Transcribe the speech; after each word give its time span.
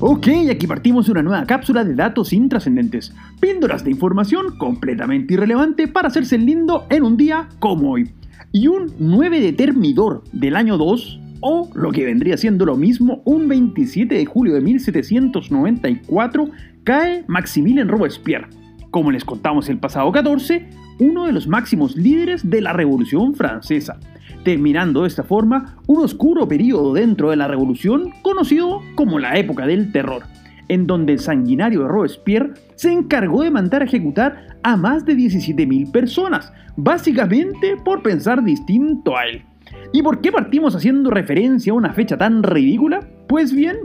Ok, 0.00 0.28
aquí 0.48 0.68
partimos 0.68 1.08
una 1.08 1.24
nueva 1.24 1.44
cápsula 1.44 1.82
de 1.82 1.96
datos 1.96 2.32
intrascendentes. 2.32 3.12
Píldoras 3.40 3.82
de 3.82 3.90
información 3.90 4.56
completamente 4.56 5.34
irrelevante 5.34 5.88
para 5.88 6.06
hacerse 6.06 6.38
lindo 6.38 6.86
en 6.88 7.02
un 7.02 7.16
día 7.16 7.48
como 7.58 7.90
hoy. 7.90 8.12
Y 8.52 8.68
un 8.68 8.92
9 9.00 9.40
de 9.40 9.52
termidor 9.52 10.22
del 10.32 10.54
año 10.54 10.78
2, 10.78 11.20
o 11.40 11.68
lo 11.74 11.90
que 11.90 12.04
vendría 12.04 12.36
siendo 12.36 12.64
lo 12.64 12.76
mismo, 12.76 13.22
un 13.24 13.48
27 13.48 14.14
de 14.14 14.24
julio 14.24 14.54
de 14.54 14.60
1794, 14.60 16.48
cae 16.84 17.24
Maximilien 17.26 17.88
Robespierre. 17.88 18.46
Como 18.92 19.10
les 19.10 19.24
contamos 19.24 19.68
el 19.68 19.78
pasado 19.78 20.12
14, 20.12 20.64
uno 20.98 21.26
de 21.26 21.32
los 21.32 21.46
máximos 21.46 21.96
líderes 21.96 22.48
de 22.48 22.60
la 22.60 22.72
Revolución 22.72 23.34
Francesa 23.34 23.98
terminando 24.44 25.02
de 25.02 25.08
esta 25.08 25.22
forma 25.22 25.76
un 25.86 26.02
oscuro 26.02 26.48
periodo 26.48 26.94
dentro 26.94 27.30
de 27.30 27.36
la 27.36 27.48
revolución 27.48 28.12
conocido 28.22 28.80
como 28.94 29.18
la 29.18 29.36
época 29.36 29.66
del 29.66 29.92
terror, 29.92 30.22
en 30.68 30.86
donde 30.86 31.14
el 31.14 31.18
sanguinario 31.18 31.86
Robespierre 31.88 32.54
se 32.74 32.92
encargó 32.92 33.42
de 33.42 33.50
mandar 33.50 33.82
a 33.82 33.84
ejecutar 33.84 34.58
a 34.62 34.76
más 34.76 35.04
de 35.04 35.16
17.000 35.16 35.90
personas, 35.90 36.52
básicamente 36.76 37.76
por 37.84 38.02
pensar 38.02 38.42
distinto 38.42 39.16
a 39.16 39.26
él. 39.26 39.42
¿Y 39.92 40.02
por 40.02 40.20
qué 40.20 40.32
partimos 40.32 40.74
haciendo 40.74 41.10
referencia 41.10 41.72
a 41.72 41.76
una 41.76 41.92
fecha 41.92 42.16
tan 42.16 42.42
ridícula? 42.42 43.00
Pues 43.28 43.52
bien, 43.54 43.76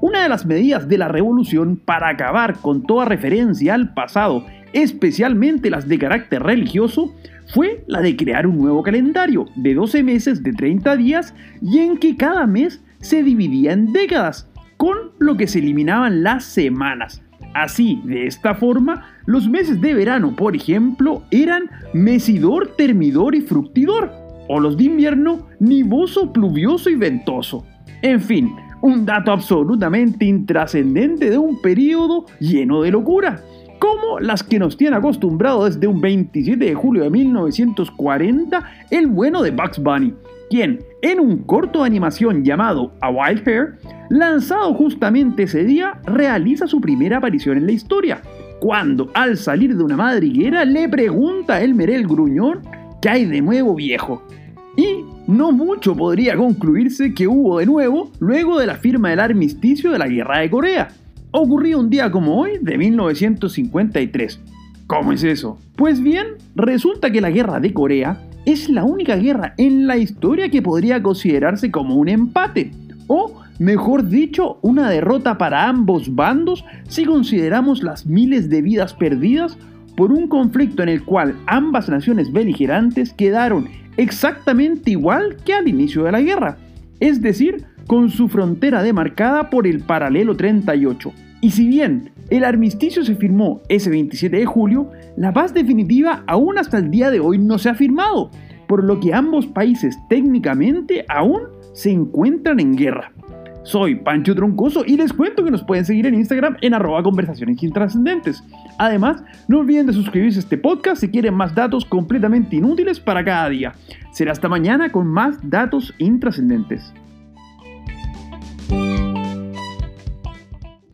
una 0.00 0.22
de 0.22 0.28
las 0.28 0.46
medidas 0.46 0.88
de 0.88 0.96
la 0.96 1.08
revolución 1.08 1.76
para 1.76 2.08
acabar 2.08 2.56
con 2.60 2.82
toda 2.82 3.04
referencia 3.04 3.74
al 3.74 3.92
pasado, 3.92 4.46
especialmente 4.72 5.70
las 5.70 5.88
de 5.88 5.98
carácter 5.98 6.42
religioso, 6.42 7.14
fue 7.52 7.84
la 7.86 8.00
de 8.00 8.16
crear 8.16 8.46
un 8.46 8.58
nuevo 8.58 8.82
calendario 8.82 9.46
de 9.54 9.74
12 9.74 10.02
meses 10.02 10.42
de 10.42 10.52
30 10.52 10.96
días 10.96 11.34
y 11.62 11.78
en 11.78 11.96
que 11.96 12.16
cada 12.16 12.46
mes 12.46 12.82
se 13.00 13.22
dividía 13.22 13.72
en 13.72 13.92
décadas, 13.92 14.50
con 14.76 14.96
lo 15.18 15.36
que 15.36 15.46
se 15.46 15.60
eliminaban 15.60 16.22
las 16.22 16.44
semanas. 16.44 17.22
Así, 17.54 18.02
de 18.04 18.26
esta 18.26 18.54
forma, 18.54 19.14
los 19.24 19.48
meses 19.48 19.80
de 19.80 19.94
verano, 19.94 20.36
por 20.36 20.54
ejemplo, 20.54 21.22
eran 21.30 21.70
mesidor, 21.94 22.74
termidor 22.76 23.34
y 23.34 23.40
fructidor, 23.40 24.12
o 24.48 24.60
los 24.60 24.76
de 24.76 24.84
invierno, 24.84 25.46
nivoso, 25.58 26.32
pluvioso 26.32 26.90
y 26.90 26.96
ventoso. 26.96 27.64
En 28.02 28.20
fin, 28.20 28.52
un 28.82 29.06
dato 29.06 29.32
absolutamente 29.32 30.24
intrascendente 30.26 31.30
de 31.30 31.38
un 31.38 31.60
periodo 31.62 32.26
lleno 32.40 32.82
de 32.82 32.90
locura 32.90 33.42
como 33.78 34.20
las 34.20 34.42
que 34.42 34.58
nos 34.58 34.76
tiene 34.76 34.96
acostumbrado 34.96 35.64
desde 35.64 35.86
un 35.86 36.00
27 36.00 36.64
de 36.64 36.74
julio 36.74 37.04
de 37.04 37.10
1940 37.10 38.64
el 38.90 39.06
bueno 39.06 39.42
de 39.42 39.50
Bugs 39.50 39.78
Bunny, 39.78 40.14
quien 40.50 40.80
en 41.02 41.20
un 41.20 41.38
corto 41.38 41.80
de 41.80 41.86
animación 41.86 42.44
llamado 42.44 42.92
A 43.00 43.10
Wild 43.10 43.46
Hair, 43.46 43.78
lanzado 44.10 44.74
justamente 44.74 45.44
ese 45.44 45.64
día, 45.64 46.00
realiza 46.04 46.66
su 46.66 46.80
primera 46.80 47.18
aparición 47.18 47.58
en 47.58 47.66
la 47.66 47.72
historia, 47.72 48.20
cuando 48.60 49.10
al 49.14 49.36
salir 49.36 49.76
de 49.76 49.84
una 49.84 49.96
madriguera 49.96 50.64
le 50.64 50.88
pregunta 50.88 51.54
a 51.54 51.62
el 51.62 52.06
gruñón 52.06 52.62
qué 53.02 53.08
hay 53.08 53.24
de 53.24 53.40
nuevo 53.40 53.74
viejo. 53.74 54.22
Y 54.76 55.04
no 55.26 55.52
mucho 55.52 55.96
podría 55.96 56.36
concluirse 56.36 57.14
que 57.14 57.26
hubo 57.26 57.58
de 57.58 57.66
nuevo 57.66 58.10
luego 58.20 58.58
de 58.58 58.66
la 58.66 58.76
firma 58.76 59.10
del 59.10 59.20
armisticio 59.20 59.90
de 59.90 59.98
la 59.98 60.06
Guerra 60.06 60.40
de 60.40 60.50
Corea, 60.50 60.88
ocurrió 61.40 61.78
un 61.78 61.90
día 61.90 62.10
como 62.10 62.40
hoy 62.40 62.52
de 62.60 62.78
1953. 62.78 64.40
¿Cómo 64.86 65.12
es 65.12 65.22
eso? 65.22 65.58
Pues 65.76 66.00
bien, 66.00 66.26
resulta 66.54 67.10
que 67.10 67.20
la 67.20 67.30
guerra 67.30 67.60
de 67.60 67.72
Corea 67.72 68.22
es 68.46 68.68
la 68.68 68.84
única 68.84 69.16
guerra 69.16 69.54
en 69.58 69.86
la 69.86 69.96
historia 69.96 70.48
que 70.48 70.62
podría 70.62 71.02
considerarse 71.02 71.70
como 71.70 71.96
un 71.96 72.08
empate, 72.08 72.70
o 73.08 73.42
mejor 73.58 74.08
dicho, 74.08 74.58
una 74.62 74.88
derrota 74.88 75.36
para 75.36 75.68
ambos 75.68 76.14
bandos 76.14 76.64
si 76.88 77.04
consideramos 77.04 77.82
las 77.82 78.06
miles 78.06 78.48
de 78.48 78.62
vidas 78.62 78.94
perdidas 78.94 79.58
por 79.96 80.12
un 80.12 80.28
conflicto 80.28 80.82
en 80.82 80.88
el 80.88 81.04
cual 81.04 81.36
ambas 81.46 81.88
naciones 81.88 82.32
beligerantes 82.32 83.12
quedaron 83.12 83.68
exactamente 83.96 84.90
igual 84.90 85.36
que 85.44 85.54
al 85.54 85.68
inicio 85.68 86.04
de 86.04 86.12
la 86.12 86.20
guerra, 86.20 86.58
es 87.00 87.20
decir, 87.20 87.64
con 87.86 88.10
su 88.10 88.28
frontera 88.28 88.82
demarcada 88.82 89.50
por 89.50 89.66
el 89.66 89.80
paralelo 89.80 90.36
38. 90.36 91.12
Y 91.40 91.50
si 91.50 91.68
bien 91.68 92.10
el 92.30 92.44
armisticio 92.44 93.04
se 93.04 93.14
firmó 93.14 93.60
ese 93.68 93.90
27 93.90 94.36
de 94.36 94.46
julio, 94.46 94.90
la 95.16 95.32
paz 95.32 95.54
definitiva 95.54 96.24
aún 96.26 96.58
hasta 96.58 96.78
el 96.78 96.90
día 96.90 97.10
de 97.10 97.20
hoy 97.20 97.38
no 97.38 97.58
se 97.58 97.68
ha 97.68 97.74
firmado, 97.74 98.30
por 98.66 98.82
lo 98.82 98.98
que 99.00 99.14
ambos 99.14 99.46
países 99.46 99.96
técnicamente 100.08 101.04
aún 101.08 101.42
se 101.72 101.90
encuentran 101.90 102.58
en 102.58 102.74
guerra. 102.74 103.12
Soy 103.62 103.96
Pancho 103.96 104.34
Troncoso 104.34 104.84
y 104.86 104.96
les 104.96 105.12
cuento 105.12 105.44
que 105.44 105.50
nos 105.50 105.64
pueden 105.64 105.84
seguir 105.84 106.06
en 106.06 106.14
Instagram 106.14 106.56
en 106.60 106.72
arroba 106.72 107.02
conversaciones 107.02 107.60
intrascendentes. 107.62 108.44
Además, 108.78 109.24
no 109.48 109.58
olviden 109.58 109.86
de 109.86 109.92
suscribirse 109.92 110.38
a 110.38 110.42
este 110.42 110.56
podcast 110.56 111.00
si 111.00 111.08
quieren 111.08 111.34
más 111.34 111.52
datos 111.52 111.84
completamente 111.84 112.56
inútiles 112.56 113.00
para 113.00 113.24
cada 113.24 113.48
día. 113.48 113.74
Será 114.12 114.30
hasta 114.30 114.48
mañana 114.48 114.90
con 114.90 115.08
más 115.08 115.38
datos 115.42 115.92
intrascendentes. 115.98 116.92
Bye. 118.68 118.95